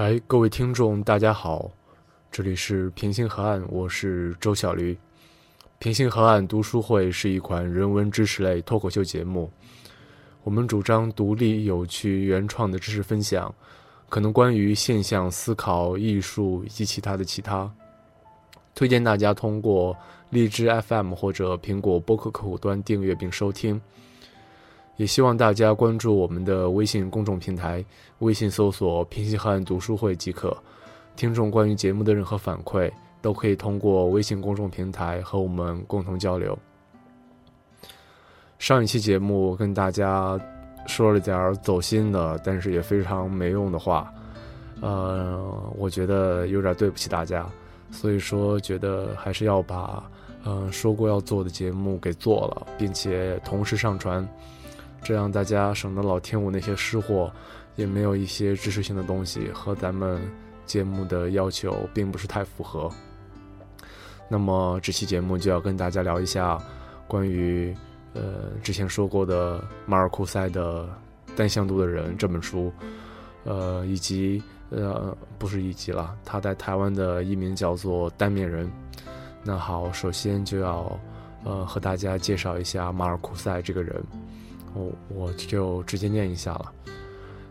[0.00, 1.72] 嗨，各位听众，大家好，
[2.30, 4.96] 这里是平行河岸，我是周小驴。
[5.80, 9.50] 平行河岸读书会是一款人文知识类脱口秀节目，
[10.44, 13.52] 我们主张独立、有趣、原创的知识分享，
[14.08, 17.68] 可能关于现象思考、艺术以及其他的其他。
[18.76, 19.96] 推荐大家通过
[20.30, 23.80] 荔枝 FM 或者苹果播客客户端订阅并收听。
[24.98, 27.84] 也希望大家关注我们的微信公众平台，
[28.18, 30.56] 微信搜索“平西汉读书会”即可。
[31.14, 32.90] 听众关于节目的任何反馈，
[33.22, 36.58] 都可以通过微信公众平台和我们共同交流。
[38.58, 40.36] 上一期节目跟大家
[40.88, 44.12] 说了点走心的，但是也非常没用的话，
[44.80, 47.48] 呃，我觉得有点对不起大家，
[47.92, 50.02] 所以说觉得还是要把
[50.44, 54.28] 嗯说过要做的节目给做了，并且同时上传。
[55.02, 57.32] 这样大家省得老听我那些失货，
[57.76, 60.20] 也没有一些知识性的东西，和咱们
[60.66, 62.90] 节目的要求并不是太符合。
[64.28, 66.58] 那么这期节目就要跟大家聊一下
[67.06, 67.74] 关于
[68.12, 70.84] 呃之前说过的马尔库塞的
[71.34, 72.70] 《单向度的人》这本书，
[73.44, 78.70] 呃以及呃不是以及了，他在台湾的艺名叫做单面人。
[79.42, 81.00] 那好，首先就要
[81.44, 84.04] 呃和大家介绍一下马尔库塞这个人。
[84.74, 86.72] 我我就直接念一下了。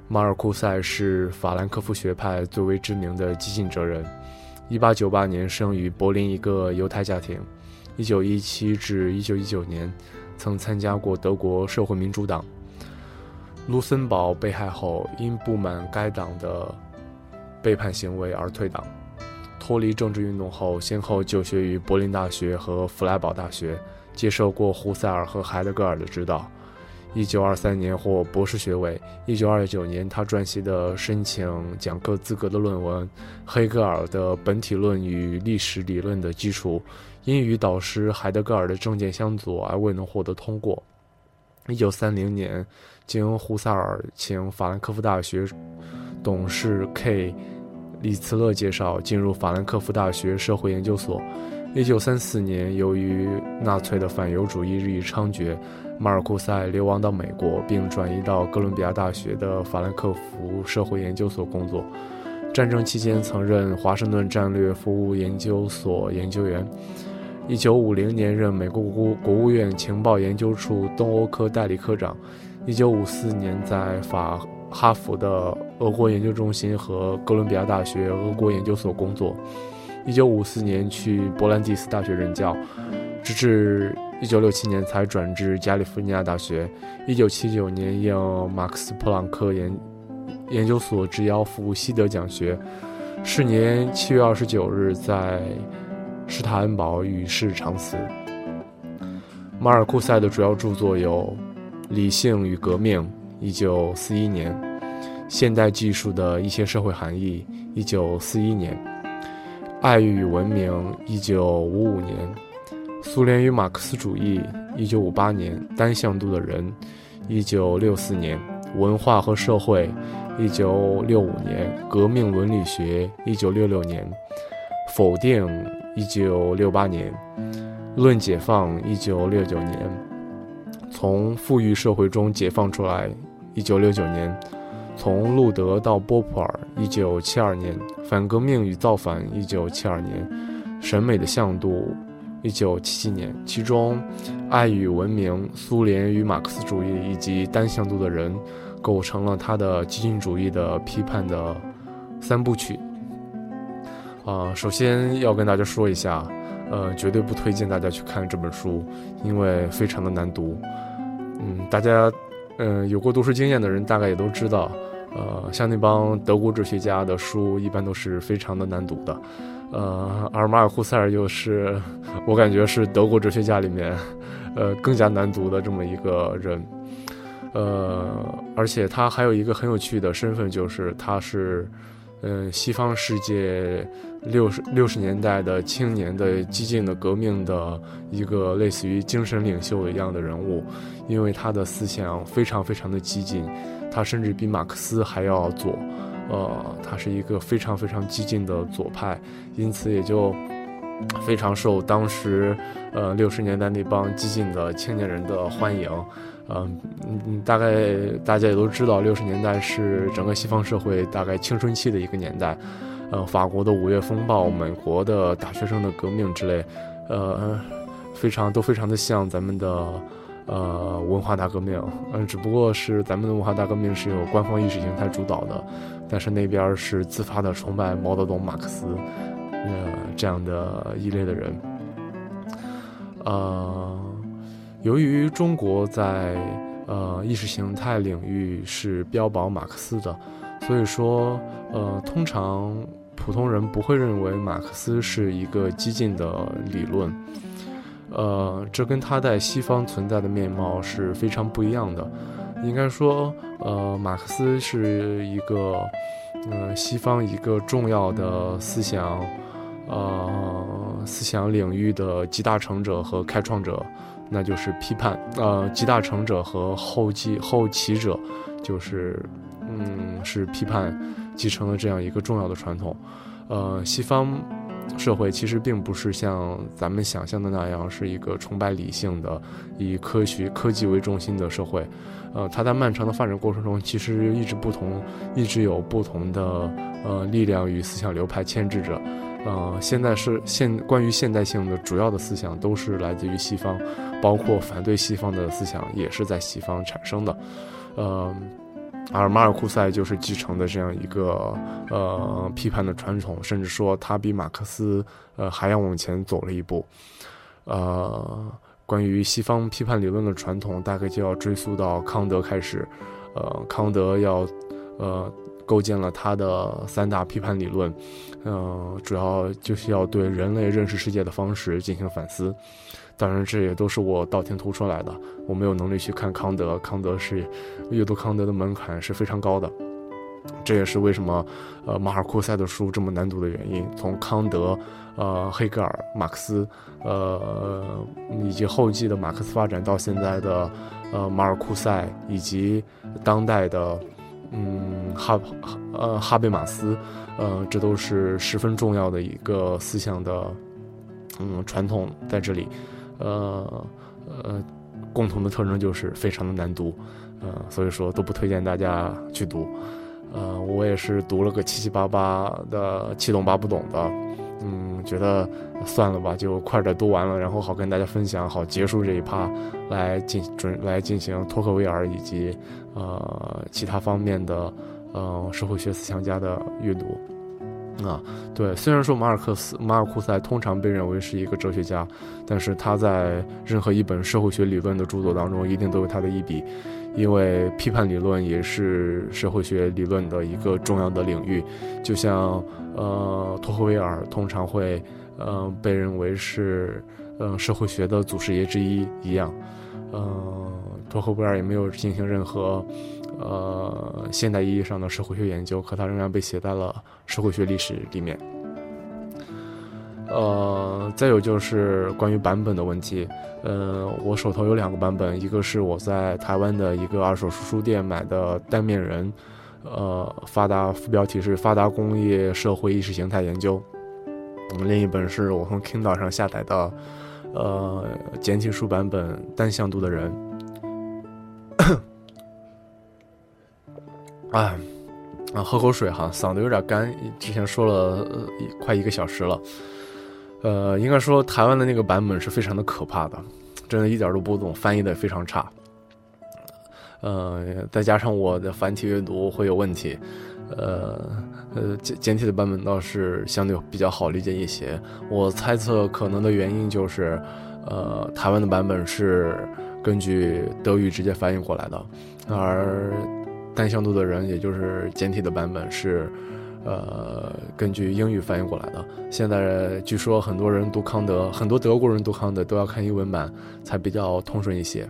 [0.08, 4.06] 马尔库塞是法兰克福学派最为知名的激进哲人。
[4.70, 7.42] 1898年生于柏林一个犹太家庭。
[7.98, 9.92] 1917至1919年，
[10.38, 12.46] 曾参加过德国社会民主党。
[13.68, 16.74] 卢森堡被害后，因不满该党的
[17.62, 18.86] 背叛行为而退党。
[19.60, 23.78] 脱离政治运动后，先后就学于柏林大学和弗莱堡大学，
[24.14, 26.50] 接受过胡塞尔和海德格尔的指导。
[27.14, 29.00] 一九二三年获博士学位。
[29.26, 33.04] 一九二九年，他撰写的申请讲课资格的论文
[33.46, 36.82] 《黑格尔的本体论与历史理论的基础》，
[37.24, 40.82] 因与导师海德格尔的政见相左而未能获得通过。
[41.68, 42.66] 一九三零年，
[43.06, 45.46] 经胡塞尔请法兰克福大学
[46.24, 47.34] 董事 K.
[48.02, 51.20] 里茨勒介绍，进入法兰克福大学社会研究所。
[51.74, 53.28] 一九三四年，由于
[53.62, 55.58] 纳粹的反犹主义日益猖獗。
[56.00, 61.84] 马尔库塞流亡到美国，并转移到哥伦比亚大学的法兰克福社会研究所工作。
[62.54, 66.66] 战争期间，曾任华盛顿战略服务研究所研究员。
[67.50, 68.82] 1950年，任美国
[69.24, 72.16] 国务院情报研究处东欧科代理科长。
[72.66, 79.36] 1954年，在法哈佛的俄国研究中心和哥伦比亚大学俄国研究所工作。
[80.06, 82.56] 1954年，去勃兰迪斯大学任教，
[83.24, 83.96] 直至。
[84.20, 86.70] 一九六七年才转至加利福尼亚大学。
[87.08, 88.16] 一九七九年应
[88.52, 89.80] 马克思普朗克研
[90.50, 92.58] 研究所之邀赴西德讲学。
[93.24, 95.42] 是年七月二十九日在
[96.28, 97.98] 施塔恩堡与世长辞。
[99.60, 101.36] 马尔库塞的主要著作有
[101.94, 103.02] 《理性与革命》
[103.42, 104.54] （一九四一年），
[105.28, 107.46] 《现代技术的一些社会含义》
[107.76, 108.74] （一九四一年），
[109.82, 110.72] 《爱与文明》
[111.06, 112.16] （一九五五年）。
[113.10, 114.40] 苏联与马克思主义，
[114.76, 116.72] 一九五八年；单向度的人，
[117.30, 118.38] 一九六四年；
[118.76, 119.90] 文化和社会，
[120.38, 124.04] 一九六五年；革命伦理学，一九六六年；
[124.94, 125.48] 否定，
[125.96, 127.10] 一九六八年；
[127.96, 129.80] 论解放，一九六九年；
[130.92, 133.10] 从富裕社会中解放出来，
[133.54, 134.30] 一九六九年；
[134.98, 137.74] 从路德到波普尔，一九七二年；
[138.04, 140.14] 反革命与造反，一九七二年；
[140.82, 141.96] 审美的向度。
[142.44, 143.96] 一九七七年，其中
[144.50, 148.34] 《爱与文明》《苏联与马克思主义》以及《单向度的人》
[148.82, 151.56] 构成了他的激进主义的批判的
[152.22, 152.80] 三部曲。
[154.24, 156.26] 啊，首先要跟大家说一下，
[156.70, 158.84] 呃，绝对不推荐大家去看这本书，
[159.24, 160.58] 因为非常的难读。
[161.40, 162.12] 嗯，大家，
[162.58, 164.72] 嗯，有过读书经验的人大概也都知道，
[165.16, 169.18] 呃，像那帮德国哲学家的书，一般都是非常的难读的。
[169.72, 171.80] 呃，而马尔库塞尔又是
[172.26, 173.94] 我感觉是德国哲学家里面，
[174.56, 176.64] 呃，更加难读的这么一个人。
[177.54, 178.08] 呃，
[178.56, 181.68] 而且他还有一个很有趣的身份，就是他是，
[182.22, 183.88] 嗯，西方世界
[184.22, 187.80] 六十六十年代的青年的激进的革命的
[188.12, 190.64] 一个类似于精神领袖一样的人物，
[191.08, 193.44] 因为他的思想非常非常的激进，
[193.92, 195.78] 他甚至比马克思还要左。
[196.30, 199.20] 呃，他是一个非常非常激进的左派，
[199.56, 200.34] 因此也就
[201.22, 202.56] 非常受当时
[202.94, 205.90] 呃六十年代那帮激进的青年人的欢迎。
[206.50, 207.94] 嗯嗯，大概
[208.24, 212.58] 大家也都知道，六十年代是整个西方社会大概青春期的一个年代。
[213.12, 216.66] 呃，法国的五月风暴，美国的大学生的革命之类，
[217.10, 217.60] 呃，
[218.14, 219.88] 非常都非常的像咱们的
[220.46, 221.82] 呃文化大革命。
[222.14, 225.64] 嗯，只不过是咱们的文化大革命是由官方意识形态主导的，
[226.10, 228.88] 但是那边是自发的崇拜毛泽东、马克思，
[229.52, 231.54] 呃，这样的一类的人。
[233.26, 234.00] 呃，
[234.84, 236.36] 由于中国在
[236.86, 240.18] 呃意识形态领域是标榜马克思的。
[240.62, 241.40] 所以说，
[241.72, 242.76] 呃，通常
[243.16, 247.14] 普通人不会认为马克思是一个激进的理论，
[248.10, 252.12] 呃，这跟他在西方存在的面貌是非常不一样的。
[252.64, 255.80] 应该说，呃，马克思是一个，
[256.52, 259.20] 呃，西方一个重要的思想，
[259.88, 263.86] 呃，思想领域的集大成者和开创者，
[264.30, 268.20] 那就是批判，呃，集大成者和后继后起者，
[268.64, 269.24] 就是。
[269.70, 270.98] 嗯，是批判
[271.36, 272.96] 继承了这样一个重要的传统。
[273.50, 274.26] 呃，西方
[274.98, 279.42] 社会其实并不是像咱们想象的那样，是一个崇拜理性的、
[279.78, 281.86] 以科学科技为中心的社会。
[282.34, 285.02] 呃，它在漫长的发展过程中，其实一直不同，
[285.36, 286.70] 一直有不同的
[287.04, 289.02] 呃力量与思想流派牵制着。
[289.46, 293.80] 呃，现在是现关于现代性的主要的思想都是来自于西方，
[294.22, 297.38] 包括反对西方的思想也是在西方产生的。
[297.96, 298.36] 呃。
[299.12, 301.58] 而马尔库塞就是继承的这样一个
[301.90, 305.06] 呃批判的传统，甚至说他比马克思
[305.36, 306.86] 呃还要往前走了一步。
[307.64, 308.52] 呃，
[308.86, 312.88] 关于西方批判理论的传统，大概就要追溯到康德开始。
[313.34, 314.48] 呃，康德要
[314.98, 315.32] 呃
[315.66, 317.94] 构建了他的三大批判理论，
[318.44, 322.56] 呃，主要就是要对人类认识世界的方式进行反思。
[323.18, 325.12] 当然，这也都是我道听途说来的。
[325.48, 327.44] 我没有能力去看康德，康德是
[327.90, 329.70] 阅读康德的门槛是非常高的。
[330.64, 331.46] 这也是为什么，
[331.86, 333.86] 呃，马尔库塞的书这么难读的原因。
[333.98, 334.78] 从康德、
[335.16, 336.66] 呃，黑格尔、马克思，
[337.04, 337.84] 呃，
[338.44, 340.72] 以及后继的马克思发展到现在的，
[341.12, 342.84] 呃，马尔库塞以及
[343.24, 344.00] 当代的，
[344.52, 345.40] 嗯，哈，
[345.94, 346.96] 呃，哈贝马斯，
[347.38, 350.56] 呃，这都是十分重要的一个思想的，
[351.40, 352.70] 嗯，传统在这里。
[353.20, 353.86] 呃
[354.44, 354.64] 呃，
[355.14, 356.94] 共同的特征就是非常的难读，
[357.42, 359.68] 呃，所以说都不推荐大家去读。
[360.34, 364.00] 呃，我也是读了个七七八八的，七懂八不懂的，
[364.62, 365.50] 嗯，觉得
[365.86, 369.50] 算了吧，就快点读完了，然后好跟大家分享，好结束这一趴，
[369.90, 372.56] 来进准来进行托克维尔以及
[372.94, 374.72] 呃其他方面的
[375.14, 377.18] 呃社会学思想家的阅读。
[378.04, 378.22] 啊，
[378.54, 382.08] 对，虽然说马尔克斯、马尔库塞通常被认为是一个哲学家，
[382.46, 386.64] 但是他在任何一本社会学理论的著作当中，一定都有他的一笔，
[387.16, 391.64] 因为批判理论也是社会学理论的一个重要的领域，
[392.04, 392.64] 就像
[392.96, 395.02] 呃托克维尔通常会
[395.40, 397.04] 呃被认为是
[397.40, 399.52] 嗯社会学的祖师爷之一一样，
[400.14, 400.72] 嗯，
[401.10, 402.86] 托克维尔也没有进行任何。
[403.40, 408.38] 呃，现代意义上的社会学研究，可它仍然被写在了社会学历史里面。
[410.30, 413.28] 呃，再有就是关于版本的问题。
[413.64, 419.32] 呃，我手头有两个版本，一个是我在台湾的一个二手书书店买的单面人，
[419.84, 423.82] 呃，发达副标题是“发达工业社会意识形态研究”。
[424.84, 426.94] 另一本是我从 Kindle 上下载的，
[427.54, 428.06] 呃，
[428.42, 430.30] 简体书版本《单向度的人》。
[434.52, 434.76] 啊，
[435.54, 437.14] 啊，喝口水哈，嗓子有点干。
[437.38, 437.94] 之前说了
[438.32, 438.48] 呃
[438.80, 439.62] 快一个小时了，
[440.62, 443.38] 呃，应该说台湾的那个版本是非常的可怕的，
[443.90, 445.70] 真的一点都不懂，翻译的非常差。
[447.22, 450.18] 呃，再加上我的繁体阅读会有问题，
[450.78, 451.20] 呃，
[451.76, 455.00] 呃，简简体的版本倒是相对比较好理解一些。
[455.30, 457.42] 我猜测可能的原因就是，
[457.86, 459.58] 呃，台湾的版本是
[460.04, 462.06] 根据德语直接翻译过来的，
[462.50, 463.12] 而。
[463.78, 466.28] 单向度的人，也就是简体的版本是，
[466.84, 469.06] 呃，根据英语翻译过来的。
[469.30, 473.54] 现在据说很多人读康德，很多德国人读康德都要看英文版
[473.84, 475.08] 才比较通顺一些。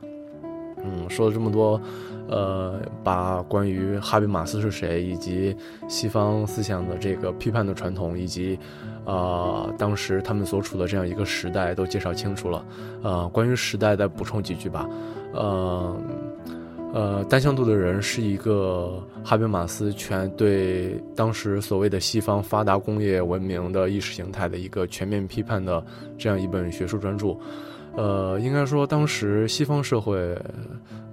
[0.84, 1.82] 嗯，说了这么多，
[2.28, 5.56] 呃，把关于哈比马斯是谁，以及
[5.88, 8.60] 西方思想的这个批判的传统，以及
[9.06, 12.66] 啊，当时他们所处的这样一个时代都介绍清楚了。
[13.02, 14.90] 呃，关于时代再补充几句吧，
[15.32, 15.96] 呃。
[16.94, 25.86] 呃，单向度的人是一个哈贝马斯全对当时所谓的西方发达工业文明的意识形态的一个全面批判的
[26.18, 27.36] 这样一本学术专著。
[27.96, 30.36] 呃，应该说当时西方社会，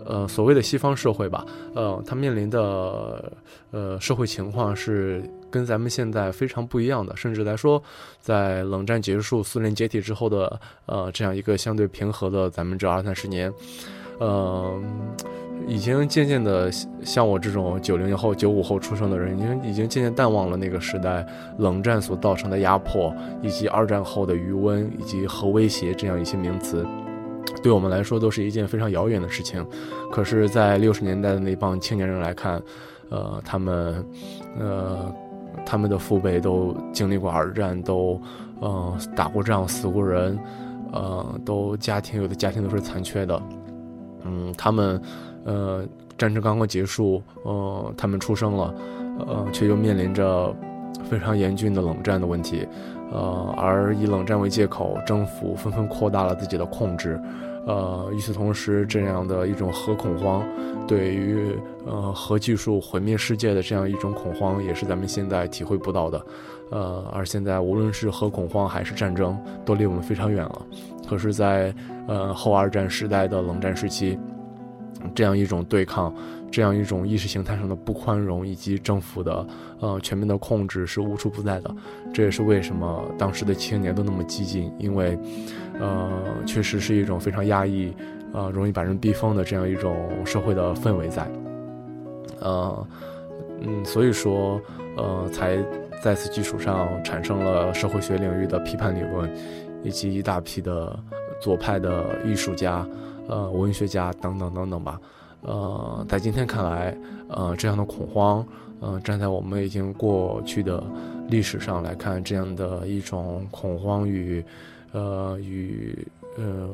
[0.04, 3.32] 呃，所谓的西方社会吧，呃，它面临的
[3.70, 7.82] 呃社会情况是跟咱们现在非常不一样的，甚至来说，
[8.20, 13.52] 在冷战结束、苏联解体之后的呃这样一个相对平和的咱们这二三十年，
[14.18, 14.80] 呃。
[15.66, 16.70] 已经渐渐的，
[17.02, 21.26] 像我这种九零后、九五后出生的人，已经已经渐渐淡忘了那个时代
[21.58, 26.86] 冷战所造成的压迫，以及二战后的余温，以及核威胁这样一些名词，
[27.62, 29.64] 对我们来说都是一件非常遥远的事情。
[30.12, 32.60] 可是，在六十年代的那帮青年人来看，
[33.08, 34.04] 呃，他们，
[34.58, 35.14] 呃，
[35.64, 38.20] 他们的父辈都经历过二战，都，
[38.60, 40.38] 呃，打过仗，死过人，
[40.92, 43.42] 呃，都家庭有的家庭都是残缺的，
[44.24, 45.00] 嗯，他们。
[45.44, 45.86] 呃，
[46.16, 48.74] 战争刚刚结束，呃，他们出生了，
[49.26, 50.54] 呃，却又面临着
[51.08, 52.66] 非常严峻的冷战的问题，
[53.12, 57.20] 呃，而以冷战为借口，政府纷纷扩大了自己的控制，
[57.66, 60.42] 呃，与此同时，这样的一种核恐慌，
[60.88, 61.54] 对于
[61.86, 66.26] 呃核技术毁灭世界的这样一种恐慌，也是咱们现在体会不到的，
[66.70, 70.62] 呃，而现在无论是核恐慌还是战争，都离我们非常远了，
[71.08, 71.74] 可是，在
[72.06, 74.18] 呃后二战时代的冷战时期。
[75.14, 76.14] 这样一种对抗，
[76.50, 79.46] 这样一种意识形态上的不宽容，以及政府的
[79.80, 81.74] 呃全面的控制是无处不在的。
[82.12, 85.18] 这也是为什么当时的青年都那么激进，因为，
[85.80, 86.10] 呃，
[86.46, 87.92] 确实是一种非常压抑，
[88.32, 91.28] 呃，容易把人逼疯的这样一种社会的氛围在。
[92.40, 92.86] 呃，
[93.60, 94.60] 嗯，所以说，
[94.96, 95.58] 呃，才
[96.02, 99.30] 在此基础上产生了社会学领域的批判理论，
[99.82, 100.98] 以及一大批的
[101.40, 102.86] 左派的艺术家。
[103.28, 105.00] 呃，文学家等等等等吧，
[105.42, 106.96] 呃，在今天看来，
[107.28, 108.44] 呃，这样的恐慌，
[108.80, 110.82] 呃，站在我们已经过去的
[111.28, 114.44] 历史上来看，这样的一种恐慌与，
[114.92, 115.96] 呃，与
[116.36, 116.68] 呃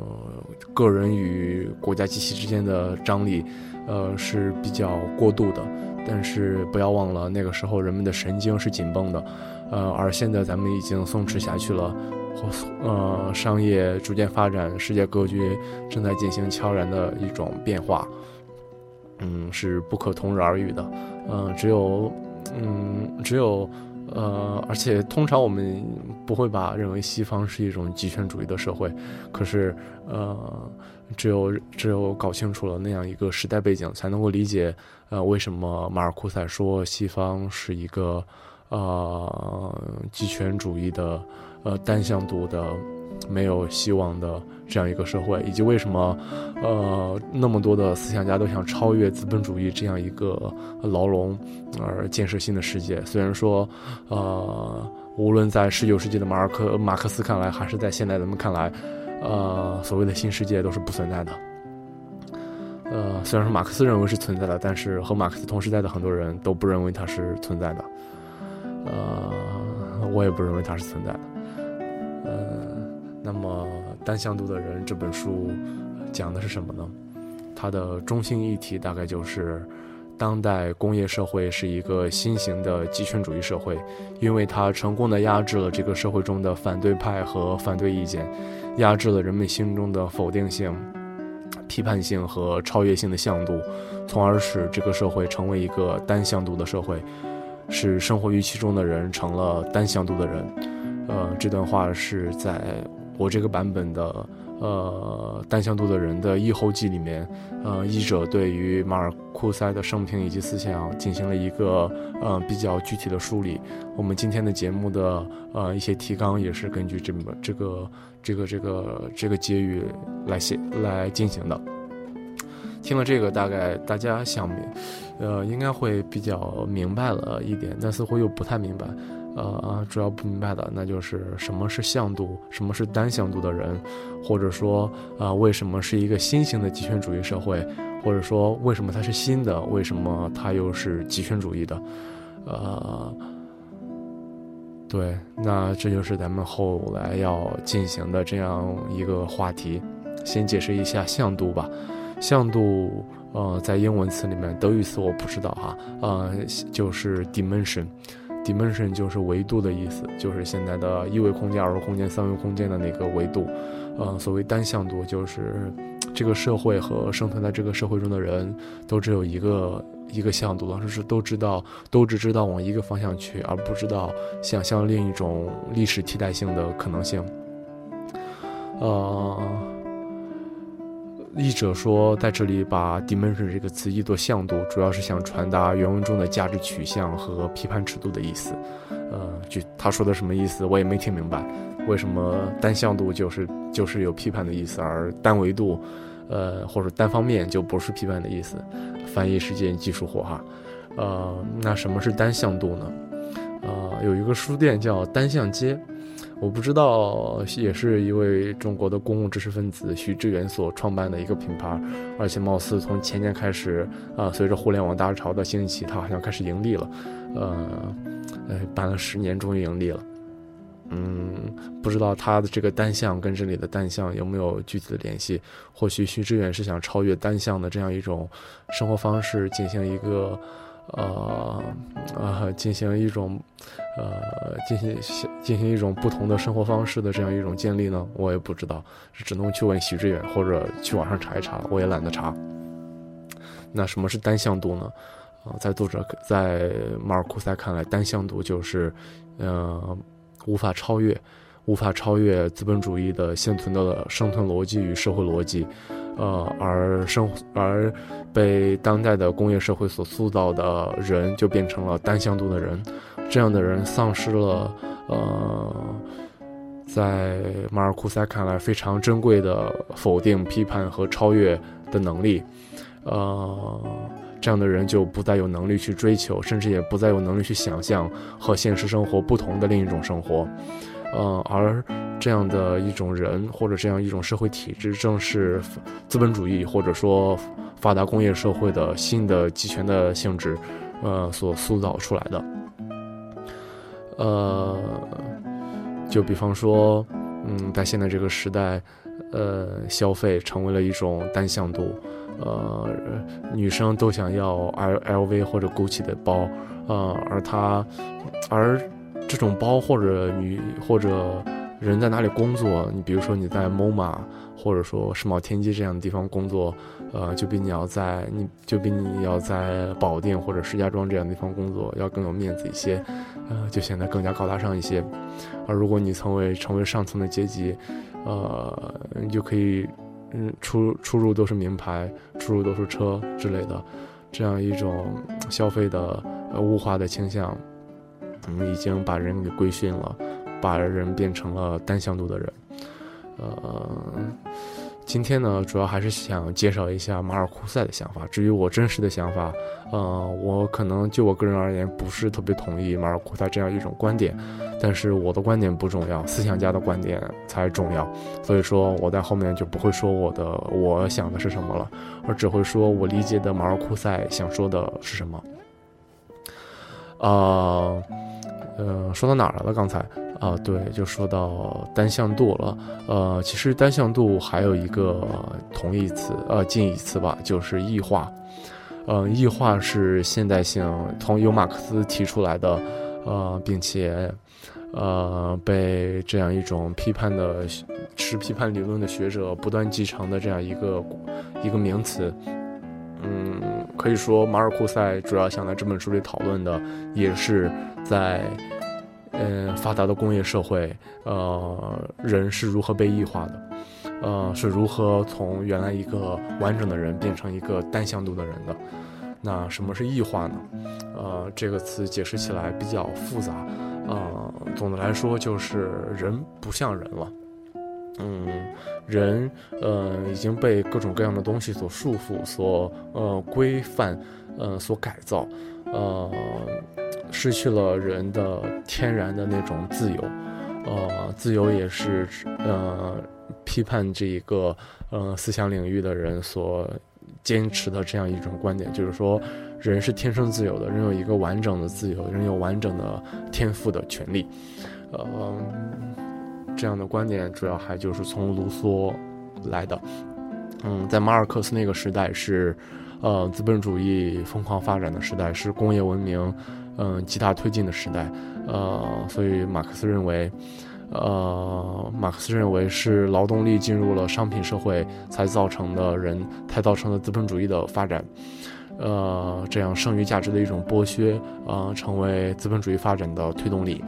[0.75, 3.45] 个人与国家机器之间的张力，
[3.87, 5.63] 呃，是比较过度的。
[6.07, 9.25] 但是不要忘了，那个时候人们的神经是紧绷的，
[9.71, 11.95] 呃，而现在咱们已经松弛下去了。
[12.83, 15.59] 呃，商业逐渐发展，世界格局
[15.91, 18.09] 正在进行悄然的一种变化，
[19.19, 20.91] 嗯，是不可同日而语的，
[21.29, 22.11] 嗯，只有，
[22.57, 23.69] 嗯，只有，
[24.13, 25.85] 呃，而且通常我们
[26.27, 28.91] 不会把认为西方是一种极权主义的社会，
[29.31, 29.77] 可是，
[30.09, 30.37] 呃，
[31.17, 34.75] 只有只有搞清楚了那样一个时代背景，才能够理解，
[35.11, 38.25] 呃，为什么马尔库塞说西方是一个，
[38.71, 41.21] 呃，极权主义的。
[41.63, 42.65] 呃，单向度的、
[43.29, 46.17] 没有希望的这样一个社会，以及为什么，
[46.63, 50.51] 呃，那么多的思想家都想超越资本主义这样一个
[50.81, 51.39] 牢笼，
[51.79, 52.99] 而建设新的世界。
[53.05, 53.69] 虽然说，
[54.09, 58.73] 呃，无论在十九世纪的马尔克、马克思看来，还是在现代人们看来，
[59.21, 61.33] 呃，所谓的新世界都是不存在的。
[62.85, 67.85] 呃，虽然说马克思认为是存在的，但是和马克思同时代的很多人都不认为它是存在的。
[70.21, 71.21] 我也不认为它是存在的。
[72.27, 72.91] 嗯
[73.23, 73.67] 那么，
[74.05, 75.51] 单向度的人这本书
[76.13, 76.87] 讲的是什么呢？
[77.57, 79.67] 它的中心议题大概就是，
[80.19, 83.79] 当代工业社会是一个新型的极权主义社会，
[84.21, 88.31] 因为它成功的压制了这个社会中的反对派和反对意见，
[88.77, 90.77] 压制了人们心中的否定性、
[91.67, 93.59] 批判性和超越性的向度，
[94.07, 97.03] 从而使这个社会成为一个单向度的社会，
[97.71, 100.45] 使生活于其中的人成了单向度的人。
[101.09, 102.61] 呃，这段话是在。
[103.19, 104.27] 我这个版本的
[104.61, 107.29] 呃单向度的人的译后记里面，
[107.63, 111.91] 呃，译者对于马尔库塞的生平以及思想进行了一个
[112.23, 113.61] 呃比较具体的梳理。
[113.95, 117.91] 我们今天的节目的呃一些提纲也是根据这么这个
[118.23, 119.85] 这个这个这个结语
[120.27, 121.61] 来写来进行的。
[122.83, 124.59] 听了这个，大概大家想明，
[125.19, 128.87] 呃，应该会比较明白了一点，但似乎又不太明白。
[129.37, 133.81] 呃，主要不明白的，那就是什么是向度，什么是单向度的人，
[134.25, 137.65] 或者说，啊，为什么是一个新型的极权主义社会，
[138.03, 141.81] 或者说，为什么它是新的，为什么它又是极权主义的？
[142.45, 143.15] 呃，
[144.89, 149.81] 对，那这就是咱们后来要进行的这样一个话题。
[150.25, 151.71] 先解释一下向度吧，
[152.21, 156.31] 向度，呃，在英文词里面，德语词我不知道哈，呃，
[156.71, 157.87] 就是 dimension。
[158.43, 163.47] dimension 就是维度的意思，就是现在的一维空间、二维空间、三维空间的那个维度。
[163.99, 165.71] 呃，所谓单向度，就是
[166.15, 168.55] 这个社会和生存在这个社会中的人
[168.89, 174.11] 都只有一个一个向度，就是都知道，都只知道往一个方向去，而不知道
[174.43, 177.23] 想象另一种历史替代性的可能性。
[178.81, 179.37] 呃，
[181.37, 188.53] 译者说，在这里把 dimension 这个词译作向度，主要是想传达原文中的价值取向和批判尺度的意思。
[188.91, 191.45] 呃，就他说的什么意思，我也没听明白。
[191.87, 195.81] 为什么单向度就是就是有批判的意思，而单维度，
[196.29, 198.57] 呃，或者单方面就不是批判的意思？
[199.07, 200.45] 翻译是件技术活哈。
[200.97, 202.93] 呃，那什么是单向度呢？
[203.63, 205.79] 呃，有一个书店叫单向街。
[206.41, 211.79] 我不知道，也是一位中国的公共知识分子徐志远所创办的一个品牌，
[212.19, 216.91] 而且貌似从前年开始，啊，随着互联网大潮的兴起，它好像开始盈利了，
[217.35, 217.95] 呃，
[218.49, 220.03] 呃，办了十年，终于盈利了。
[220.89, 221.35] 嗯，
[221.83, 225.41] 不知道他的这个单向跟这里的单向有没有具体的联系？
[225.73, 228.27] 或许徐志远是想超越单向的这样一种
[228.71, 230.41] 生活方式，进行一个。
[230.93, 231.63] 呃，
[232.19, 233.41] 呃，进行一种，
[233.97, 234.97] 呃，进行
[235.43, 238.07] 进行一种不同的生活方式的这样一种建立呢？
[238.15, 242.35] 我也不知道，只能去问徐志远或者去网上查一查，我也懒得查。
[243.73, 244.93] 那什么是单向度呢？
[245.45, 248.93] 啊，在作者在马尔库塞看来，单向度就是，
[249.39, 249.97] 呃，
[250.47, 251.19] 无法超越，
[251.67, 255.67] 无法超越资本主义的现存的生存逻辑与社会逻辑。
[256.17, 257.93] 呃，而生而
[258.33, 262.83] 被当代的工业社会所塑造的人，就变成了单向度的人。
[263.29, 264.75] 这样的人丧失了
[265.07, 265.75] 呃，
[266.87, 267.39] 在
[267.71, 271.59] 马尔库塞看来非常珍贵的否定、批判和超越
[271.91, 272.43] 的能力。
[273.05, 273.81] 呃，
[274.41, 280.47] 这样的人就不再有能力去追求，甚至也不再有能力去想象和现实生活不同的另一种生活。
[281.13, 281.83] 呃，而
[282.21, 285.61] 这样的一种人或者这样一种社会体制，正是
[286.09, 287.37] 资本主义或者说
[287.77, 290.57] 发达工业社会的新的集权的性质，
[291.03, 292.45] 呃，所塑造出来的。
[294.19, 294.77] 呃，
[296.09, 297.05] 就比方说，
[297.47, 298.81] 嗯，在现在这个时代，
[299.33, 301.99] 呃，消费成为了一种单向度，
[302.39, 302.89] 呃，
[303.55, 306.49] 女生都想要 L L V 或者 Gucci 的包，
[306.87, 307.85] 呃，而他，
[308.49, 308.81] 而。
[309.31, 311.41] 这种包或者女或者
[311.79, 312.91] 人在哪里工作？
[312.93, 314.13] 你比如说你在 MoMA
[314.59, 316.75] 或者说世贸天阶这样的地方工作，
[317.13, 323.01] 呃，就比你要在你就比你要在保定或者石家庄这样的地方工作要更有面子一些，
[323.49, 325.03] 呃，就显得更加高大上一些。
[325.69, 327.77] 而如果你成为成为上层的阶级，
[328.27, 329.87] 呃，你就可以
[330.33, 333.81] 嗯出出入都是名牌，出入都是车之类的，
[334.33, 335.15] 这样一种
[335.49, 336.21] 消费的
[336.53, 337.57] 呃物化的倾向。
[338.73, 340.17] 已经把人给规训了，
[340.61, 342.53] 把人变成了单向度的人。
[343.39, 343.89] 呃，
[345.07, 348.27] 今天呢，主要还是想介绍一下马尔库塞的想法。
[348.27, 349.51] 至于我真实的想法，
[349.91, 354.39] 呃，我可能就我个人而言，不是特别同意马尔库塞这样一种观点。
[354.83, 358.07] 但是我的观点不重要，思想家的观点才重要。
[358.43, 361.91] 所以说，我在后面就不会说我的我想的是什么了，
[362.29, 365.43] 而只会说我理解的马尔库塞想说的是什么。
[367.19, 368.03] 啊。
[368.81, 369.75] 呃，说到哪儿来了？
[369.75, 369.99] 刚才
[370.41, 372.79] 啊，对，就说到单向度了。
[373.07, 375.23] 呃，其实单向度还有一个
[375.75, 378.33] 同义词，呃，近义词吧，就是异化。
[379.07, 382.81] 呃，异化是现代性，从由马克思提出来的，
[383.27, 384.33] 呃，并且
[384.95, 387.67] 呃被这样一种批判的
[388.17, 391.05] 持批判理论的学者不断继承的这样一个
[391.63, 392.33] 一个名词。
[393.23, 393.61] 嗯，
[394.01, 396.81] 可以说马尔库塞主要想在这本书里讨论的，
[397.13, 397.71] 也是
[398.03, 398.43] 在，
[399.33, 403.71] 嗯，发达的工业社会，呃，人是如何被异化的，
[404.23, 408.75] 呃，是如何从原来一个完整的人变成一个单向度的人的。
[409.43, 410.57] 那什么是异化呢？
[411.15, 413.53] 呃，这个词解释起来比较复杂，
[414.09, 417.31] 呃，总的来说就是人不像人了。
[418.23, 418.47] 嗯，
[419.07, 424.19] 人呃已经被各种各样的东西所束缚、所呃规范、
[424.59, 425.49] 呃所改造，
[425.87, 426.31] 呃
[427.31, 430.23] 失去了人的天然的那种自由，
[430.85, 432.29] 呃自由也是
[432.59, 433.17] 呃
[433.65, 434.77] 批判这一个
[435.11, 436.89] 呃思想领域的人所
[437.43, 439.41] 坚持的这样一种观点，就是说
[439.81, 444.47] 人是天生自由的，人有一个完整的自由，人有完整的天赋的权利，
[445.13, 445.55] 呃。
[446.81, 449.13] 这样的观点主要还就是从卢梭
[449.65, 450.01] 来的，
[450.83, 452.75] 嗯，在马尔克斯那个时代是，
[453.21, 456.55] 呃，资本主义疯狂发展的时代，是工业文明，
[456.97, 458.33] 嗯，极大推进的时代，
[458.67, 460.51] 呃，所以马克思认为，
[461.11, 468.25] 呃，马克思认为是劳动力进入了商品社会才造成的人，才造成了资本主义的发展，
[468.99, 474.03] 呃，这样剩余价值的一种剥削，呃，成为资本主义发展的推动力。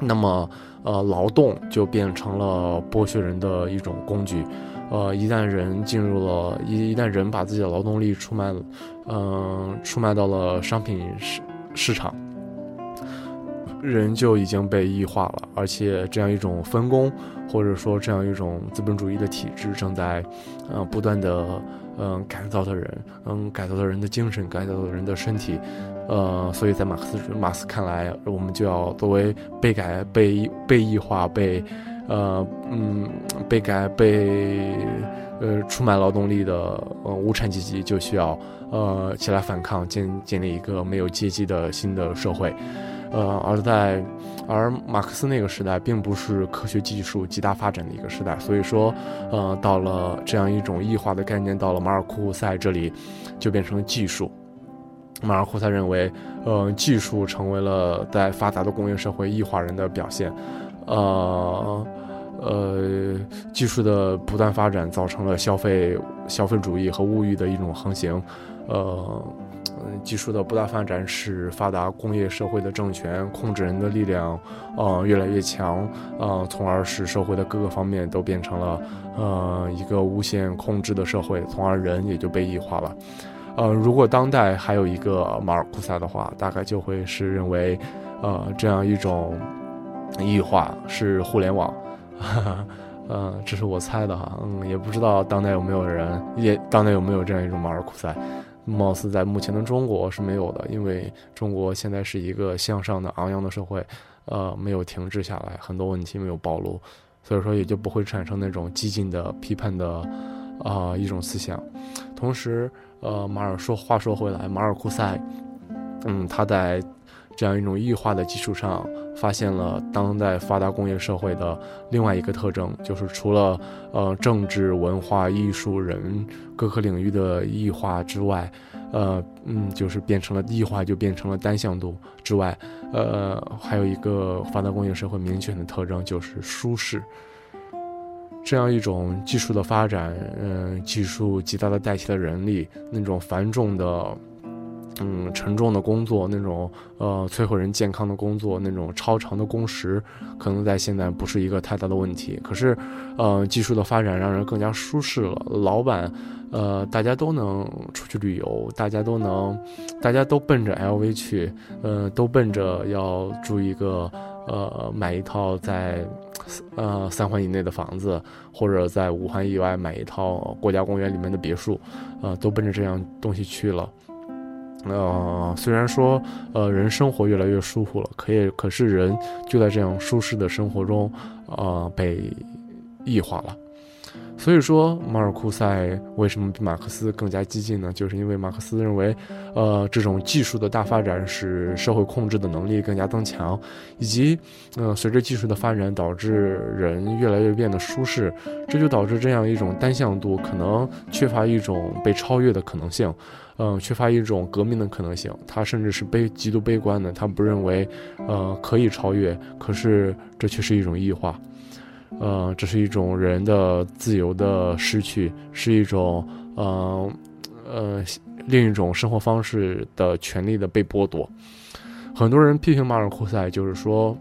[0.00, 0.50] 那么，
[0.84, 4.44] 呃，劳动就变成了剥削人的一种工具。
[4.90, 8.54] 呃，一旦人进入了，一一旦人把自己的劳动力出卖，
[9.06, 11.40] 嗯，出卖到了商品市
[11.74, 12.14] 市场，
[13.82, 15.48] 人就已经被异化了。
[15.54, 17.10] 而且，这样一种分工，
[17.50, 20.22] 或者说这样一种资本主义的体制，正在，
[20.70, 21.44] 呃，不断的，
[21.98, 25.58] 嗯，改造的人，嗯，改造的人的精神，改造的人的身体。
[26.08, 31.64] 呃，所以在马克思马克思看来，我们就要作为被改、被被异化、被，
[32.08, 33.08] 呃，嗯，
[33.48, 34.76] 被改、被，
[35.40, 36.54] 呃，出卖劳动力的
[37.04, 38.38] 呃无产阶级，就需要
[38.70, 42.54] 呃起来反抗，建建立一个没有阶级的新的社会。
[43.10, 44.02] 呃，而在
[44.48, 48.92] 而马克思那个时代，并不是科学技术极大发展的一个时代，所以说，
[49.30, 52.92] 呃，到了这样一种异化的概念，到了马尔库塞这里，
[53.38, 54.30] 就变成了技术。
[55.22, 56.10] 马尔库塞认为，
[56.44, 60.32] 呃，技术成为了在发达的工业社会异化人的表现，
[60.86, 61.86] 呃，
[62.44, 63.18] 呃，
[63.52, 68.22] 技术的不断发展造成了消费消费主义和物欲的一种横行，
[68.68, 69.24] 呃，
[70.02, 74.38] 技术的不断发展使发达工业社会的政权控制人的力量，
[74.76, 78.82] 呃，越来越强，呃，从而使社会的各个方面都变成了
[79.16, 82.94] 呃一个无限控制的社会，从而人也就被异化了。
[83.56, 87.78] 呃，如果当代还有一个马尔库塞的话，大概就会是认为，
[88.20, 89.38] 呃，这样一种
[90.18, 91.72] 异化是互联网，
[92.18, 92.66] 哈
[93.08, 98.14] 呃，这是我猜的哈，嗯，也不知道当代有没有人，也当代有没有这样一种马尔库塞，
[98.64, 103.84] 貌似在目前的中国是没有的，因为中国现在是一个向上的昂扬的社会，
[104.24, 106.80] 呃，没有停滞下来，很多问题没有暴露，
[107.22, 110.02] 所以说也就不会产生那种激进的批判的
[110.62, 111.62] 啊一种思想，
[112.16, 112.70] 同时。
[113.00, 115.20] 呃，马尔说话说回来，马尔库塞，
[116.06, 116.80] 嗯，他在
[117.36, 121.58] 这样一种异化的基础上，发现了当代发达工业社会的
[121.90, 123.58] 另外一个特征，就是除了
[123.92, 126.24] 呃政治、文化、艺术、人
[126.56, 128.50] 各个领域的异化之外，
[128.92, 132.56] 呃，嗯，就是变成了异化，就变成了单向度之外，
[132.92, 137.02] 呃，还有一个发达工业社会明显的特征就是舒适。
[138.44, 144.16] 这样一种技术的发展，嗯，技术极大的代替了人力，那种繁重的，
[145.00, 150.02] 嗯，沉重的工作，那种呃摧毁人健康的工作，那种超长的工时，
[150.38, 152.38] 可能在现在不是一个太大的问题。
[152.42, 152.76] 可是，
[153.18, 156.10] 呃，技术的发展让人更加舒适了，老板，
[156.50, 159.58] 呃，大家都能出去旅游，大家都能，
[160.00, 161.52] 大家都奔着 LV 去，
[161.82, 164.10] 呃，都奔着要住一个。
[164.46, 166.06] 呃，买一套在，
[166.76, 168.20] 呃三环以内的房子，
[168.52, 171.80] 或者在五环以外买一套国家公园里面的别墅，
[172.20, 173.88] 呃，都奔着这样东西去了。
[174.86, 179.16] 呃，虽然说，呃，人生活越来越舒服了，可也，可是人
[179.48, 181.10] 就在这样舒适的生活中，
[181.46, 182.30] 呃，被
[183.04, 183.56] 异化了。
[184.36, 187.92] 所以说，马尔库塞为什么比马克思更加激进呢？
[187.92, 189.14] 就是因为马克思认为，
[189.54, 193.58] 呃，这种技术的大发展使社会控制的能力更加增强，
[193.98, 194.36] 以及，
[194.76, 198.34] 呃，随着技术的发展，导致人越来越变得舒适，
[198.68, 203.14] 这就导致这样一种单向度可能缺乏一种被超越的可能性，
[203.56, 205.32] 嗯，缺乏一种革命的可能性。
[205.46, 207.88] 他甚至是悲极度悲观的，他不认为，
[208.26, 211.40] 呃，可以超越，可是这却是一种异化。
[212.20, 217.10] 呃，这是一种人的自由的失去，是一种，呃，
[217.66, 218.04] 呃，
[218.46, 221.28] 另一种生活方式的权利的被剥夺。
[222.14, 224.16] 很多人批评马尔库塞，就是说，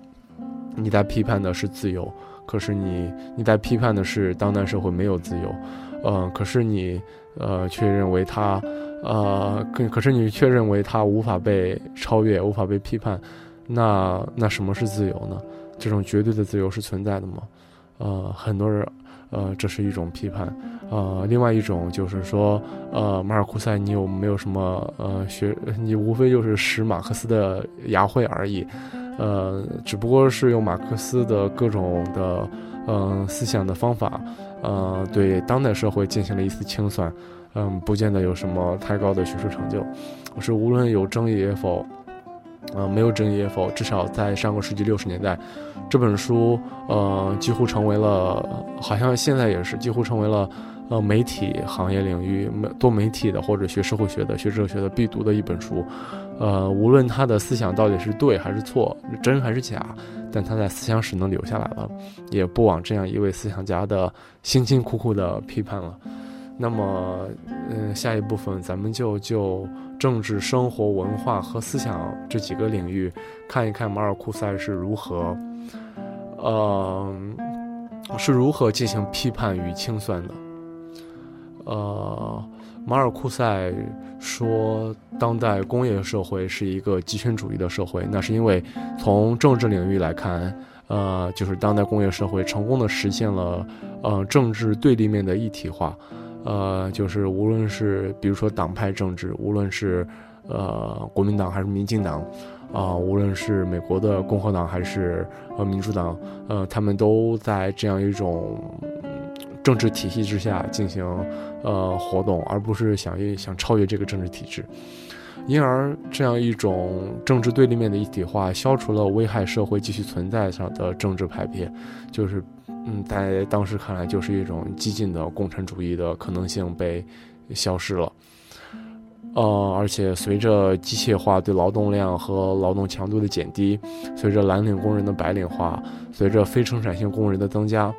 [0.75, 2.11] 你在批判的是自由，
[2.45, 5.55] 可是你你在批判的是当代社会没有自由，
[6.03, 6.99] 呃，可是你
[7.37, 8.59] 呃却认为他，
[9.03, 13.21] 呃，可可是你却认为他无法被超越，无法被批判，
[13.67, 15.39] 那那什么是自由呢？
[15.77, 17.43] 这种绝对的自由是存在的吗？
[17.97, 18.85] 呃，很多人，
[19.29, 20.53] 呃，这是一种批判，
[20.89, 25.55] 呃，另外一种就是说，呃，马尔库塞，你有没有什么呃学？
[25.79, 28.65] 你无非就是使马克思的牙慧而已，
[29.17, 32.49] 呃，只不过是用马克思的各种的，
[32.87, 34.19] 嗯，思想的方法，
[34.61, 37.11] 呃，对当代社会进行了一次清算，
[37.53, 39.85] 嗯，不见得有什么太高的学术成就。
[40.35, 41.85] 我是无论有争议也否。
[42.73, 45.37] 呃，没有争议也否，至少在上个世纪六十年代，
[45.89, 48.43] 这本书呃几乎成为了，
[48.81, 50.49] 好像现在也是几乎成为了，
[50.89, 52.49] 呃媒体行业领域
[52.79, 55.83] 多媒体的或者学社会学的、学哲学的必读的一本书。
[56.39, 59.95] 呃，无论他的思想到底是对还是错，真还是假，
[60.31, 61.87] 但他在思想史能留下来了，
[62.31, 65.95] 也不枉这样一位思想家的辛辛苦苦的批判了。
[66.57, 67.27] 那么，
[67.69, 69.67] 嗯，下一部分咱们就就
[70.03, 73.09] 政治、生活、文化和思想这几个领域，
[73.47, 75.33] 看一看马尔库塞是如何，
[76.35, 77.15] 呃，
[78.17, 80.33] 是如何进行批判与清算的？
[81.63, 82.43] 呃，
[82.85, 83.73] 马尔库塞
[84.19, 88.61] 说，当代工业社会是一个极权主义的社会，那是因为
[88.99, 90.53] 从政治领域来看，
[90.87, 93.65] 呃，就是当代工业社会成功的实现了，
[94.01, 95.95] 呃，政治对立面的一体化，
[96.43, 100.07] 呃，就是无论是比如说党派政治，无论是
[100.47, 102.25] 呃国民党还是民进党，
[102.71, 105.27] 啊，无论是美国的共和党还是
[105.57, 108.59] 呃民主党，呃，他们都在这样一种。
[109.63, 111.05] 政治体系之下进行
[111.63, 114.65] 呃活动，而不是想一想超越这个政治体制，
[115.47, 121.71] 因而这样一种政治对立面的一体化，消除了危害社会继续存在上的政治排别，
[122.11, 122.43] 就是
[122.85, 127.05] 嗯，在当时看来就是一种激进的共产主义的可能性被
[127.53, 128.11] 消失了。
[129.35, 133.79] 呃，而且随着机械化对劳动量和劳动强度的减低，
[134.15, 137.91] 随着蓝领工人的白领化，随着非生产性工人的增加，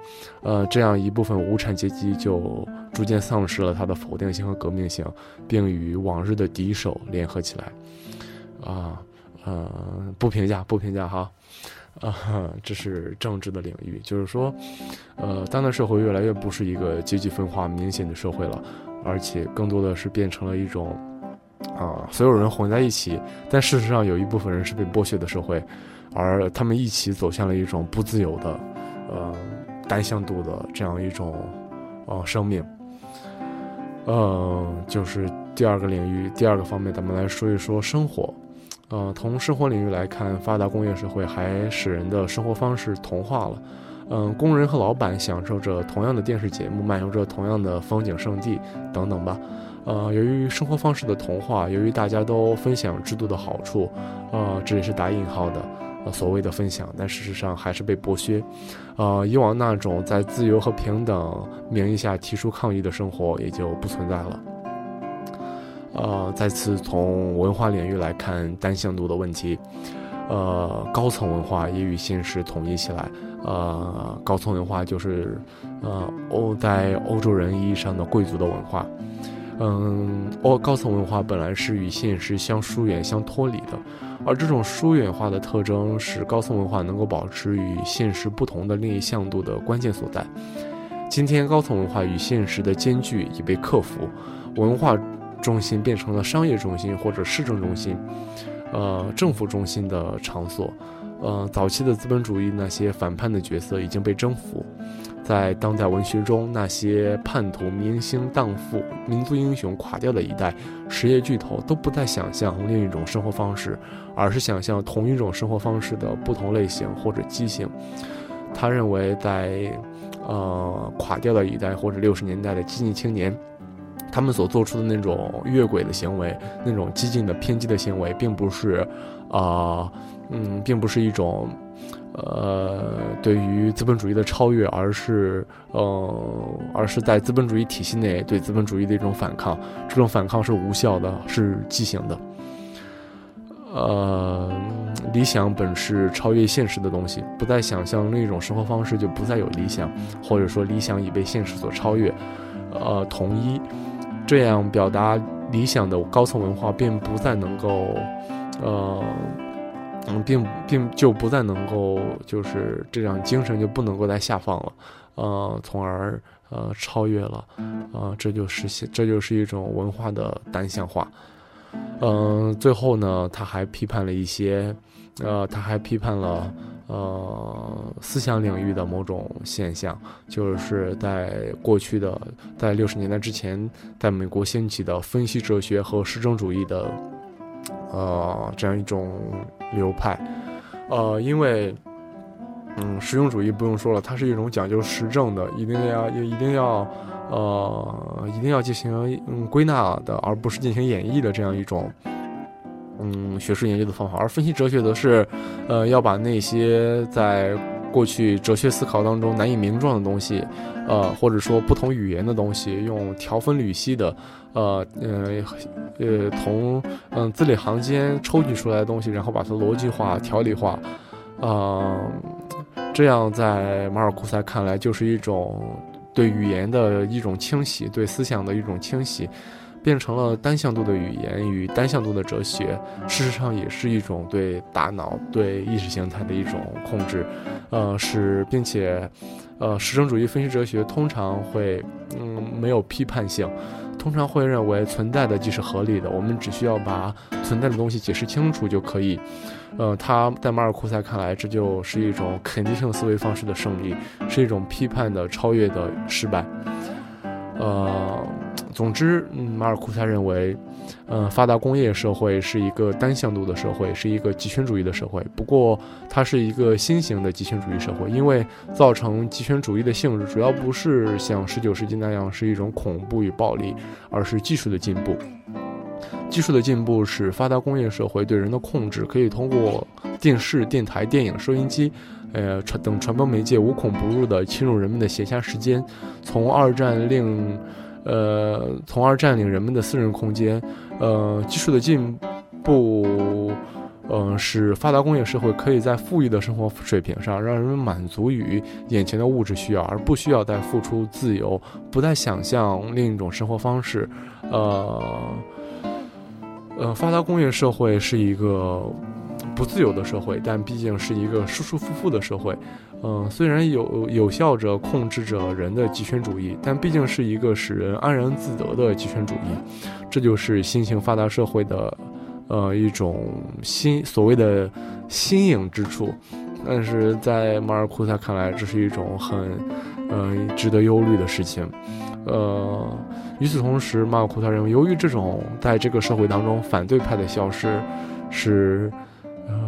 [0.42, 5.05] 呃，这样一部分无产阶级就逐渐丧失了它的否定性和革命性，
[5.49, 7.73] 并与往日的敌手联合起来。
[8.70, 9.03] 啊，
[9.44, 9.68] 呃，
[10.18, 11.29] 不评价，不评价哈。
[12.00, 12.14] 啊，
[12.62, 14.54] 这是政治的领域，就是说，
[15.16, 18.62] 呃，当代社会越来越不是一个阶级分化明显的社会了，
[19.04, 20.96] 而且更多的是变成了一种。
[21.78, 25.64] 啊，所有人混在一起，但事实上有一部分人是被剥削的社会，
[26.14, 28.61] 而他们一起走向了一种不自由的，
[29.11, 29.35] 呃，
[29.88, 31.35] 单向度的这样一种，
[32.07, 32.62] 呃，生命。
[34.04, 38.33] 呃，就是第二个领域，第二个方面，咱们来说一说生活。
[38.90, 43.62] 呃，从生活领域来看，发达工业社会还使人的生活方式同化了。
[44.11, 48.61] 嗯，工人和老板享受着同样的电视节目，漫游着同样的风景胜地，
[48.92, 49.40] 等等吧。
[49.87, 53.90] 呃，由于生活方式的同化，由于大家都分享制度的好处，
[54.31, 55.62] 呃，这也是打引号的，
[56.05, 58.42] 呃，所谓的分享，但事实上还是被剥削。
[58.97, 64.38] 呃，以往那种在自由和平等名义下提出抗议的生活也就不存在了。
[65.94, 69.59] 呃，再次从文化领域来看单向度的问题，
[70.28, 73.09] 呃，高层文化也与现实统一起来。
[73.44, 75.38] 呃，高层文化就是，
[75.83, 78.87] 呃，欧在欧洲人意义上的贵族的文化。
[79.61, 83.78] 嗯，哦，高层文化本来是与现实相疏远、相脱离的，
[84.26, 90.26] 而这种疏远化的特征使高层文化能够保持与现实不同的另一向度的关键所在。
[91.09, 94.09] 今天，高层文化与现实的间距已被克服，
[94.57, 94.98] 文化
[95.44, 97.94] 中心变成了商业中心或者市政中心，
[98.72, 100.72] 呃，政府中心的场所。
[101.20, 104.64] 呃，早期的资本主义那些反叛的角色已经被征服。
[105.22, 110.54] 在当代文学中，那些叛徒、明星、荡妇、民族英雄垮掉的一代，
[110.88, 113.78] 实业巨头都不再想象另一种生活方式，
[114.14, 117.68] 而是想象同一种生活方式的不同类型或者畸形。
[118.52, 119.70] 他认为，在
[120.26, 123.35] 呃垮掉的一代或者六十年代的激进青年，
[124.14, 128.87] 他们所做出的那种越轨的行为，那种激进的偏激的行为，并不是
[129.29, 129.90] 啊，
[130.31, 131.48] 嗯，并不是一种。
[132.16, 136.14] 呃，对于资本主义的超越，而是呃，
[136.72, 139.59] 而是在资本主义体系内对资本主义的一种反抗。
[139.88, 142.16] 这种反抗是无效的，是畸形的。
[143.72, 144.48] 呃，
[145.12, 149.90] 理想本是超越现实的东西，不再想象另一种生活方式，就不再有理想，
[150.22, 152.14] 或者说理想已被现实所超越。
[152.70, 153.61] 呃，统一
[154.26, 157.88] 这样表达理想的高层文化，便不再能够，
[158.62, 159.02] 呃。
[160.06, 164.72] 嗯，并并就不再能够，就是这样精神就不能够再下放了，
[165.14, 167.42] 呃，从而呃超越了，
[167.90, 171.10] 呃，这就是这就是一种文化的单向化。
[172.02, 174.76] 嗯，最后呢，他还批判了一些，
[175.22, 176.52] 呃，他还批判了
[176.87, 182.20] 呃思想领域的某种现象，就是在过去的
[182.57, 186.90] 在六十年代之前，在美国兴起的分析哲学和实证主义的。
[187.90, 189.12] 呃，这样一种
[189.73, 190.18] 流派，
[190.90, 191.75] 呃，因为，
[192.77, 196.87] 嗯，实用主义不用说了，它是一种讲究实证的，一定要也一定要，
[197.31, 201.90] 呃，一定要进行嗯归纳的，而不是进行演绎的这样一种，
[203.00, 204.18] 嗯，学术研究的方法。
[204.18, 205.26] 而分析哲学则是，
[205.68, 207.57] 呃，要把那些在
[207.92, 210.44] 过去哲学思考当中难以名状的东西，
[210.88, 214.16] 呃，或者说不同语言的东西，用条分缕析的，
[214.52, 215.44] 呃，呃，
[215.98, 220.76] 呃，从嗯字里行间抽取出来的东西，然后把它逻辑化、条理化，
[221.40, 221.96] 啊，
[222.92, 225.62] 这样在马尔库塞看来就是一种
[226.12, 229.28] 对语言的一种清洗，对思想的一种清洗，
[229.85, 237.27] 变成了单向度的语言与单向度的哲学，事实上也是一种对大脑、对意识形态的一种控制，
[237.68, 239.07] 呃，是并且，
[239.59, 241.85] 呃，实证主义分析哲学通常会，
[242.18, 243.47] 嗯，没有批判性，
[243.99, 249.20] 通常会认为存在的即是合理的，我们只需要把存在的东西解释清楚就可以，
[249.77, 253.94] 呃，他在马尔库塞看来，这就是一种肯定性思维方式的胜利，
[254.31, 256.42] 是一种批判的超越的失败，
[257.59, 258.27] 呃。
[258.74, 260.56] 总之，嗯，马尔库塞认为，
[261.06, 265.24] 呃，发达工业社会是一个单向度的社会，是一个极权主义的社会。
[265.37, 265.78] 不过，
[266.10, 273.74] 它是一个新型的极权主义社会，因为造成极权主义的性质主要不是像十九世纪那样是一种恐怖与暴力，
[274.10, 275.16] 而是技术的进步。
[276.28, 279.87] 技术的进步使发达工业社会对人的控制可以通过
[280.20, 281.92] 电视、电台、电影、收音机，
[282.32, 285.82] 呃，传等传播媒介无孔不入地侵入人们的闲暇时间。
[286.22, 287.56] 从二战令
[288.04, 290.62] 呃，从而占领人们的私人空间。
[291.00, 292.16] 呃，技术的进
[292.62, 293.50] 步，
[294.08, 304.08] 呃，使发达工业社会可以在富裕的生活水平上让人们满足于眼前的物质需要，而不需要再付出自由，不再想象另一种生活方式。
[304.50, 305.02] 呃，
[306.78, 308.84] 呃，发达工业社会是一个
[309.54, 312.56] 不自由的社会，但毕竟是一个舒舒服服的社会。
[313.02, 321.98] 嗯，虽然有有效着控制着人的极权主义，但毕竟是一个使人安然自得的极权主义，这就是新型发达社会的，
[322.48, 323.26] 呃，一种
[323.62, 324.70] 新所谓的
[325.06, 326.14] 新颖之处。
[326.66, 329.50] 但是在马尔库塞看来，这是一种很，
[330.08, 331.70] 呃，值得忧虑的事情。
[332.24, 332.88] 呃，
[333.38, 337.78] 与此同时，马尔库塞认为，由于这种在这个社会当中反对派的消失，
[338.30, 338.90] 是。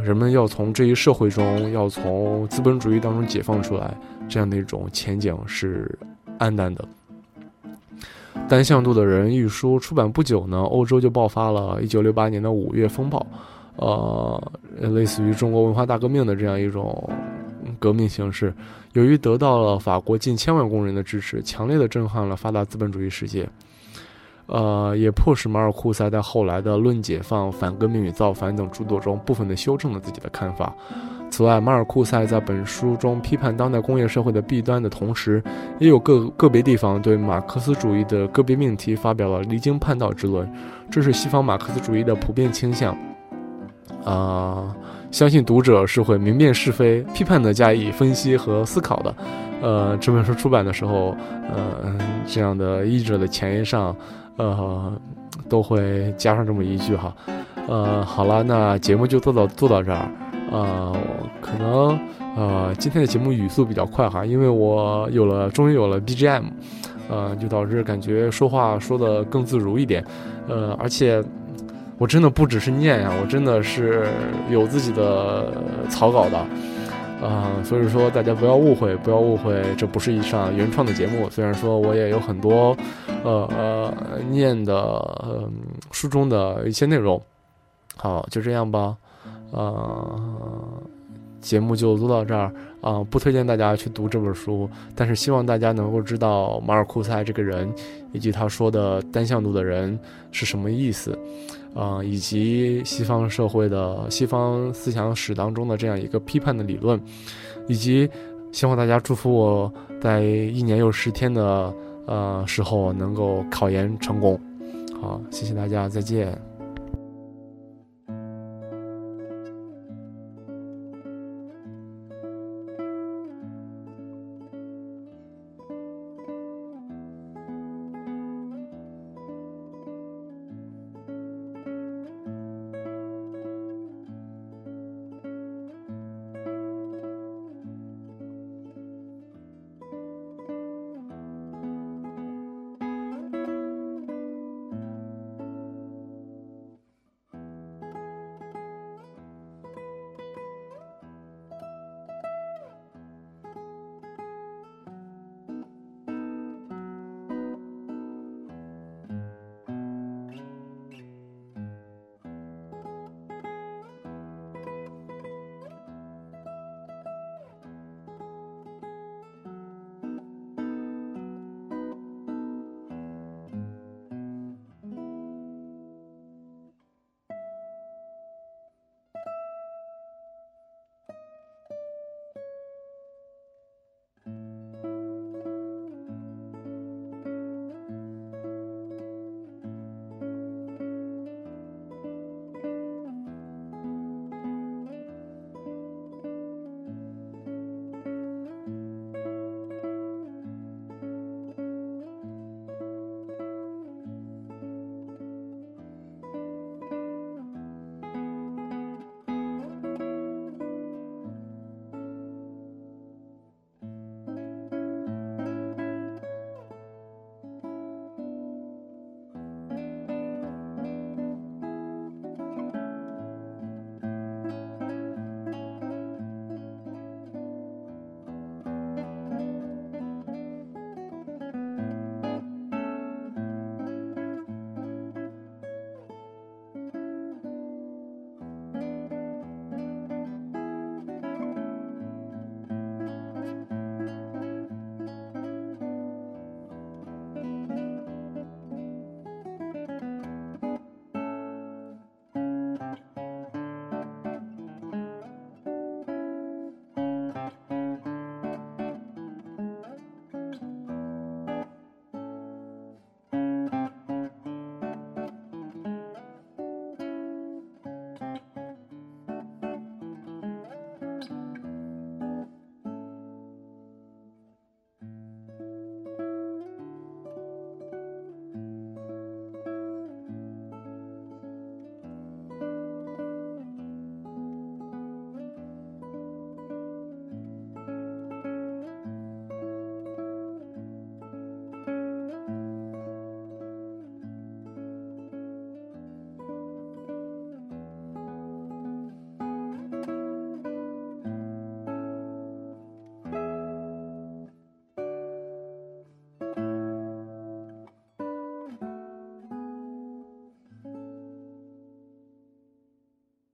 [0.06, 3.92] 人们要从这一社会中，要从资本主义当中解放出来，
[4.28, 5.98] 这样的一种前景是
[6.38, 6.84] 暗淡的。
[8.48, 13.26] 单向度的人一书出版不久呢，欧洲就爆发了1968年的五月风暴，
[13.74, 17.10] 呃，类似于中国文化大革命的这样一种
[17.80, 18.54] 革命形式。
[18.92, 23.48] 由于得到了法国近千万工人的支持，强烈的震撼了发达资本主义世界。
[24.46, 30.72] 呃，也迫使马尔库塞在后来的《论解放》《反革命与造反》等著作中部分的修正了自己的看法。
[31.28, 35.42] 此外，马尔库塞在本书中批判当代工业社会的弊端的同时，
[35.80, 40.48] 也有个个别地方对马克思主义的个别命题发表了离经叛道之论，
[40.88, 42.96] 这是西方马克思主义的普遍倾向。
[44.04, 44.72] 啊，
[45.10, 49.12] 相信读者是会明辨是非、批判的加以分析和思考的。
[49.60, 51.16] 呃，这本书出版的时候，
[51.52, 53.94] 呃，这样的译者的前言上。
[54.36, 54.92] 呃，
[55.48, 57.14] 都会加上这么一句哈，
[57.68, 60.10] 呃，好了，那节目就做到做到这儿，
[60.50, 60.96] 呃，
[61.40, 61.98] 可能
[62.36, 66.44] 呃今天的节目语速比较快哈，因为我有了终于有了 BGM，
[67.08, 70.04] 呃，就导致感觉说话说的更自如一点，
[70.48, 71.22] 呃，而且
[71.98, 74.06] 我真的不只是念呀，我真的是
[74.50, 75.52] 有自己的
[75.88, 76.46] 草稿的。
[77.22, 81.28] 啊，所以说大家不要误会，不要误会，这不是一场原创的节目。
[81.30, 82.76] 虽然说我也有很多，
[83.24, 85.50] 呃呃念的呃
[85.90, 87.20] 书中的一些内容。
[87.96, 88.94] 好，就这样吧，
[89.50, 90.20] 呃，
[91.40, 92.52] 节目就录到这儿
[92.82, 93.02] 啊。
[93.10, 97.72] 不推荐大家去读这本书，但是希望大家能够知道马尔库塞这个人，
[98.12, 99.98] 以及他说的单向度的人
[100.30, 101.18] 是什么意思。
[101.76, 106.98] 啊，以及西方社会的西方思想史当中的这样一个批判的理论，
[107.68, 108.08] 以及
[108.50, 111.70] 希望大家祝福我在一年又十天的
[112.06, 114.40] 呃时候能够考研成功。
[115.00, 116.55] 好，谢谢大家，再见。